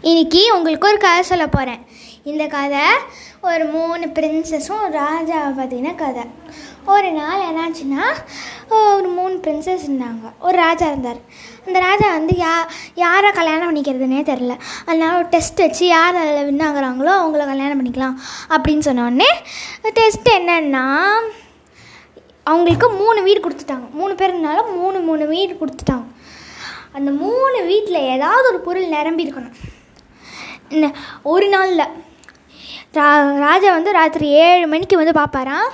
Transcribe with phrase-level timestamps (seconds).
[0.00, 1.80] இன்னைக்கு உங்களுக்கு ஒரு கதை சொல்ல போகிறேன்
[2.30, 2.82] இந்த கதை
[3.42, 6.24] ஒரு மூணு பிரின்சஸும் ராஜாவை பற்றின கதை.
[6.86, 8.04] ஒரு நாள் என்னாச்சுன்னா
[8.68, 10.28] ஒரு மூணு பிரின்சஸ் இருந்தாங்க.
[10.40, 11.16] ஒரு ராஜா இருந்தார்.
[11.66, 12.52] அந்த ராஜா வந்து யா
[12.94, 14.56] யாரை கல்யாணம் பண்ணிக்கிறதுனே தெரில
[14.86, 18.16] அதனால ஒரு டெஸ்ட் வச்சு யார் அதில் வின் ஆகுறாங்களோ அவங்கள கல்யாணம் பண்ணிக்கலாம்
[18.56, 19.30] அப்படின்னு சொன்னோடனே
[20.00, 20.84] டெஸ்ட் என்னன்னா
[22.44, 23.90] அவங்களுக்கு மூணு வீடு கொடுத்துட்டாங்க.
[23.90, 26.06] மூணு பேர் இருந்தாலும் மூணு மூணு வீடு கொடுத்துட்டாங்க.
[26.92, 29.58] அந்த மூணு வீட்டில் ஏதாவது ஒரு பொருள் நிரம்பி இருக்கணும்
[31.32, 31.84] ஒரு நாளில்.
[32.96, 33.08] ரா
[33.46, 35.68] ராஜா வந்து ராத்திரி ஏழு மணிக்கு வந்து பார்ப்பாராம்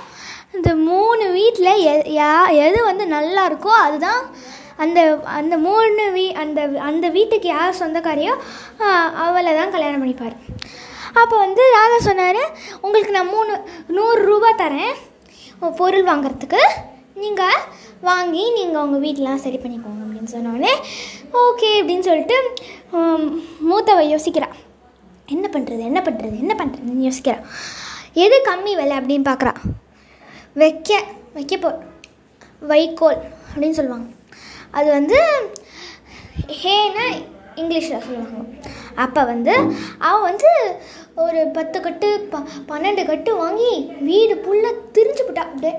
[0.57, 2.33] இந்த மூணு வீட்டில் எ யா
[2.65, 4.21] எது வந்து நல்லா இருக்கோ அதுதான்
[4.83, 4.99] அந்த
[5.39, 8.33] அந்த மூணு வீ அந்த அந்த வீட்டுக்கு யார் சொந்தக்காரியோ
[9.25, 10.35] அவளை தான் கல்யாணம் பண்ணிப்பார்.
[11.21, 12.41] அப்போ வந்து ராஜா சொன்னார்
[12.85, 13.53] உங்களுக்கு நான் மூணு
[13.97, 14.95] நூறு ரூபா தரேன்
[15.81, 16.61] பொருள் வாங்குறதுக்கு.
[17.23, 17.61] நீங்கள்
[18.09, 20.73] வாங்கி நீங்கள் உங்கள் வீட்டெலாம் சரி பண்ணிக்கோங்க அப்படின்னு சொன்னோடனே
[21.43, 22.37] ஓகே அப்படின்னு சொல்லிட்டு
[23.69, 24.47] மூத்தவை மூத்தவ
[25.33, 27.45] என்ன பண்ணுறது என்ன பண்ணுறது என்ன பண்ணுறதுன்னு யோசிக்கிறான்
[28.23, 29.53] எது கம்மி விலை அப்படின்னு பார்க்குறா
[30.61, 30.99] வைக்க
[31.37, 31.69] வைக்க போ
[32.71, 34.07] வைக்கோல் அப்படின்னு சொல்லுவாங்க.
[34.77, 35.17] அது வந்து
[36.61, 37.07] ஹேன்னு
[37.61, 38.39] இங்கிலீஷில் சொல்லுவாங்க.
[39.03, 39.53] அப்போ வந்து
[40.07, 40.49] அவள் வந்து
[41.23, 42.41] ஒரு பத்து கட்டு ப
[42.71, 43.71] பன்னெண்டு கட்டு வாங்கி
[44.09, 45.43] வீடு ஃபுல்லாக திரிஞ்சு போட்டா.
[45.51, 45.73] அப்படியே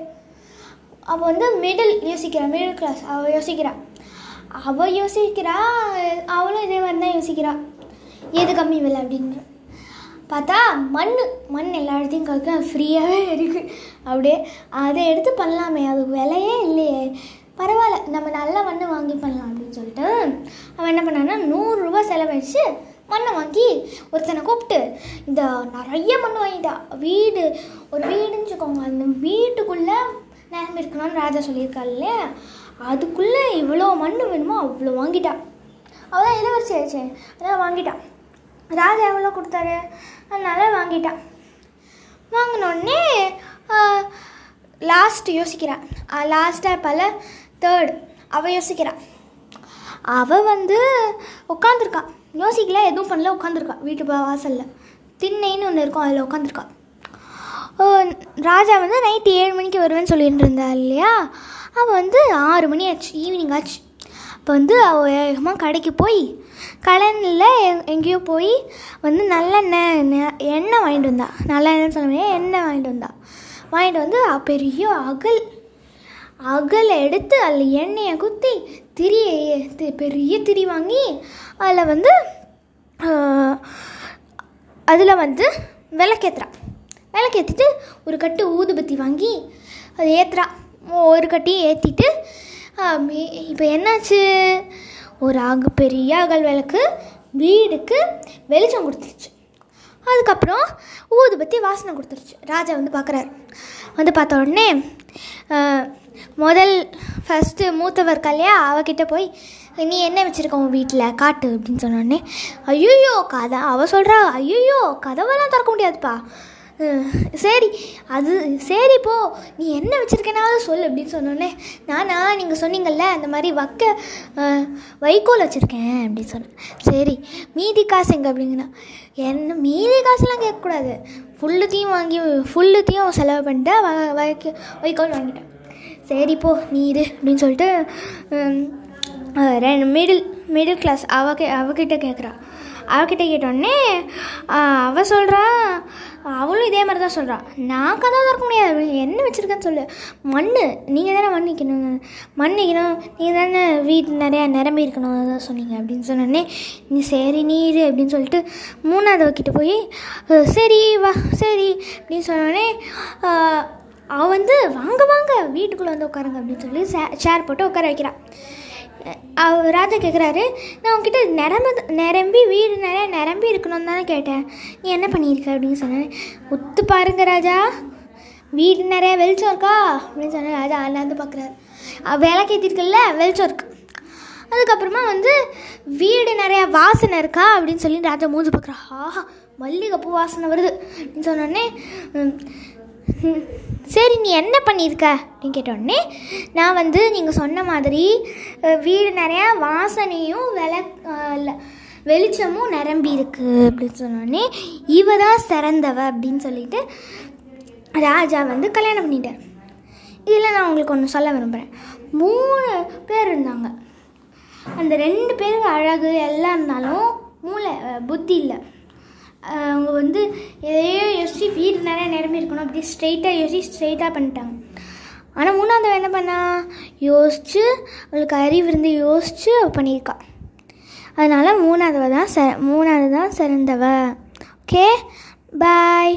[1.11, 3.81] அவள் வந்து மிடில் யோசிக்கிறா மிடில் கிளாஸ் அவள் யோசிக்கிறான்
[4.67, 5.57] அவள் யோசிக்கிறா
[6.37, 7.59] அவளும் இதே மாதிரி தான் யோசிக்கிறாள்
[8.31, 9.43] எது கம்மி விலை அப்படின்னு
[10.31, 10.55] பார்த்தா
[10.95, 11.13] மண்
[11.49, 13.69] மண் எல்லா இடத்தையும் கற்க ஃப்ரீயாகவே இருக்குது
[14.03, 15.83] அப்படியே அதை எடுத்து பண்ணலாமே.
[15.91, 17.17] அது விலையே இல்லையே.
[17.59, 18.07] பரவாயில்ல.
[18.07, 20.07] நம்ம நல்ல மண் வாங்கி பண்ணலாம் அப்படின்னு சொல்லிட்டு
[20.75, 22.63] அவன் என்ன பண்ணான்னா நூறுரூவா செலவழிச்சு
[23.07, 23.67] மண்ணை வாங்கி
[24.11, 25.41] ஒருத்தனை கூப்பிட்டு இந்த
[25.75, 26.73] நிறைய மண் வாங்கிட்டா.
[26.97, 27.43] வீடு
[27.89, 28.83] ஒரு வீடுன்னு வச்சுக்கோங்க.
[28.83, 29.97] அந்த வீட்டுக்குள்ளே
[30.51, 32.19] நேரம் இருக்கணும்னு ராஜா சொல்லியிருக்காள் இல்லையா?
[32.77, 35.33] அதுக்குள்ளே இவ்வளோ மண் வேணுமோ அவ்வளோ வாங்கிட்டா.
[36.09, 37.01] அவள் தான் இளவரசி ஆயிடுச்சு.
[37.39, 38.01] அதான் வாங்கிட்டான்
[38.79, 39.75] ராஜா எவ்வளோ கொடுத்தாரு?
[40.29, 41.19] அதனால வாங்கிட்டான்.
[42.31, 43.01] வாங்கினோடனே
[44.91, 45.83] லாஸ்ட் யோசிக்கிறான்.
[46.33, 47.09] லாஸ்ட்டாக பல
[47.61, 47.93] தேர்ட்
[48.37, 48.99] அவள் யோசிக்கிறான்
[50.19, 50.77] அவள் வந்து
[51.53, 52.09] உட்காந்துருக்கான்
[52.43, 54.73] யோசிக்கல எதுவும் பண்ணல உட்காந்துருக்கான் வீட்டு வாசலில்.
[55.21, 56.73] திண்ணைன்னு ஒன்று இருக்கும் அதில் உட்காந்துருக்கான்
[58.47, 61.11] ராஜா வந்து நைட்டு ஏழு மணிக்கு வருவேன்னு சொல்லிட்டு இருந்தா இல்லையா?
[61.79, 62.19] அவள் வந்து
[62.51, 63.77] ஆறு மணி ஆச்சு ஈவினிங் ஆச்சு.
[64.37, 66.21] அப்போ வந்து அவள் வேகமாக கடைக்கு போய்
[66.83, 67.45] கடனில்
[67.85, 68.51] எங்கேயோ போய்
[69.01, 71.27] வந்து நல்லெண்ணெய் நெ- எண்ணெய் வாங்கிட்டு வந்தா.
[71.47, 73.09] நல்லெண்ணெய்னு சொல்ல முடியாது எண்ணெய் வாங்கிட்டு வந்தா.
[73.71, 75.41] வாங்கிட்டு வந்து பெரிய அகல்
[76.51, 78.51] அகலை எடுத்து அதில் எண்ணெயை குத்தி
[78.93, 79.21] திரி
[79.95, 81.03] பெரிய திரி வாங்கி
[81.57, 82.11] அதில் வந்து
[84.87, 85.45] அதில் வந்து
[85.91, 86.47] விளக்கேத்துறா.
[87.13, 87.67] விளக்கேற்றிட்டு
[88.05, 89.33] ஒரு கட்டு ஊதுபத்தி வாங்கி
[89.97, 90.45] அதை ஏற்றுறா
[91.07, 92.07] ஒரு கட்டியும் ஏற்றிட்டு
[93.47, 94.19] இப்போ என்னாச்சு?
[95.25, 96.81] ஒரு ஆகு பெரிய அகல் விளக்கு
[97.41, 97.99] வீடுக்கு
[98.53, 99.29] வெளிச்சம் கொடுத்துருச்சு.
[100.07, 100.65] அதுக்கப்புறம்
[101.17, 102.35] ஊதுபத்தி வாசனை கொடுத்துருச்சு.
[102.51, 103.29] ராஜா வந்து பார்க்குறாரு.
[103.97, 104.67] வந்து பார்த்த உடனே
[106.43, 106.73] முதல்
[107.25, 109.27] ஃபஸ்ட்டு மூத்தவர் கல்லையா அவகிட்ட போய்
[109.89, 112.19] நீ என்ன வச்சுருக்க உன் வீட்டில் காட்டு அப்படின்னு சொன்னோடனே
[112.73, 116.13] ஐயோ கதை அவள் சொல்கிறா ஐயோ கதவெல்லாம் திறக்க முடியாதுப்பா.
[117.43, 117.69] சரி
[118.15, 118.31] அது
[118.67, 119.15] சரி போ.
[119.57, 121.49] நீ என்ன வச்சுருக்கேனாவது சொல்லு அப்படின்னு சொன்னோடனே
[121.89, 123.83] நானா நீங்கள் சொன்னீங்கல்ல அந்த மாதிரி வக்க
[125.05, 126.55] வைக்கோல் வச்சுருக்கேன் அப்படின்னு சொன்னேன்.
[126.89, 127.15] சரி
[127.59, 128.67] மீதி காசு எங்கே அப்படிங்கன்னா
[129.29, 130.93] என்ன மீதி காசுலாம் கேட்கக்கூடாது.
[131.39, 132.19] ஃபுல்லுத்தையும் வாங்கி
[132.51, 133.89] ஃபுல்லுத்தையும் செலவு பண்ணிட்டு வ
[134.19, 135.49] வைக்க வைக்கோல் வாங்கிட்டேன்.
[136.11, 137.69] சரி போ நீ இரு அப்படின்னு சொல்லிட்டு
[139.65, 140.23] ரெண்டு மிடில்
[140.55, 142.31] மிடில் கிளாஸ் அவ அவகிட்ட கேட்குறா
[142.95, 143.77] அவகிட்ட கேட்டோடனே
[144.87, 145.41] அவள் சொல்கிறா
[146.39, 148.81] அவளும் இதே மாதிரி தான் சொல்கிறான் நான் கதை திறக்க முடியாது.
[149.03, 149.83] என்ன வச்சுருக்கேன்னு சொல்லு.
[150.33, 150.49] மண்
[150.95, 151.99] நீங்கள் தானே மண் நிற்கணும்
[152.39, 155.15] மண் நீங்கள் தானே வீட்டு நிறையா நிரம்பி இருக்கணும்.
[155.21, 156.43] அதான் சொன்னீங்க அப்படின்னு சொன்னோடனே
[156.93, 158.41] நீ சரி நீர் அப்படின்னு சொல்லிட்டு
[158.91, 159.75] மூணாவது கிட்ட போய்
[160.57, 162.67] சரி வா சரி அப்படின்னு சொன்னோடனே
[164.17, 166.83] அவள் வந்து வாங்க வாங்க வீட்டுக்குள்ளே வந்து உட்காருங்க அப்படின்னு சொல்லி
[167.23, 168.19] சேர் போட்டு உட்கார வைக்கிறான்
[169.33, 170.43] அவர் ராஜா கேட்குறாரு
[170.81, 171.67] நான் உங்ககிட்ட நிரம்ப
[172.01, 174.43] நிரம்பி வீடு நிறைய நிரம்பி இருக்கணும்னு தானே கேட்டேன்.
[174.81, 175.55] நீ என்ன பண்ணியிருக்க?
[175.55, 176.11] அப்படின்னு சொன்னேன்
[176.49, 177.55] ஒத்து பாருங்க ராஜா.
[178.51, 179.73] வீடு நிறைய வெளிச்சம் இருக்கா?
[179.95, 181.53] அப்படின்னு சொன்னேன் ராஜா அண்ணாந்து பார்க்குறாரு
[182.17, 183.65] விளக்கு ஏற்றிருக்குல்ல வெளிச்சம் இருக்கு.
[184.51, 185.33] அதுக்கப்புறமா வந்து
[185.85, 187.59] வீடு நிறையா வாசனை இருக்கா?
[187.59, 189.25] அப்படின்னு சொல்லி ராஜா மூஞ்சி பார்க்குறா ஆஹா
[189.59, 190.71] மல்லிகைப்பூ வாசனை வருது.
[190.99, 191.63] அப்படின்னு சொன்னோடனே
[193.93, 195.07] சரி நீ என்ன பண்ணியிருக்க?
[195.27, 195.99] அப்படின்னு கேட்டோடனே
[196.57, 198.03] நான் வந்து நீங்கள் சொன்ன மாதிரி
[198.85, 200.73] வீடு நிறையா வாசனையும் விள
[202.09, 204.43] வெளிச்சமும் நிரம்பி இருக்கு அப்படின்னு சொன்னோடனே
[204.99, 206.79] இவ தான் சிறந்தவ அப்படின்னு சொல்லிட்டு
[208.07, 209.41] ராஜா வந்து கல்யாணம் பண்ணிட்டார்.
[210.27, 211.73] இதில் நான் உங்களுக்கு ஒன்று சொல்ல விரும்புகிறேன்
[212.21, 212.71] மூணு
[213.09, 213.67] பேர் இருந்தாங்க.
[214.79, 217.07] அந்த ரெண்டு பேருக்கு அழகு எல்லாம் இருந்தாலும்
[217.47, 217.73] மூளை
[218.09, 218.57] புத்தி இல்லை.
[219.43, 220.21] அவங்க வந்து
[220.61, 222.65] எதையோ யோசிச்சு வீடு நிறைய நிரம்பி இருக்கணும்.
[222.65, 224.53] அப்படி ஸ்ட்ரெயிட்டாக யோசிச்சு ஸ்ட்ரெயிட்டாக பண்ணிட்டாங்க.
[225.33, 226.37] ஆனால் மூணாவது என்ன பண்ணா?
[227.09, 227.63] யோசிச்சு
[228.09, 230.15] அவளுக்கு அறிவு இருந்து யோசிச்சு அவள் பண்ணியிருக்கா.
[231.15, 232.39] அதனால் மூணாவது தான் ச
[232.69, 233.83] மூணாவது தான் சிறந்தவ.
[234.63, 234.87] Okay
[235.63, 236.15] bye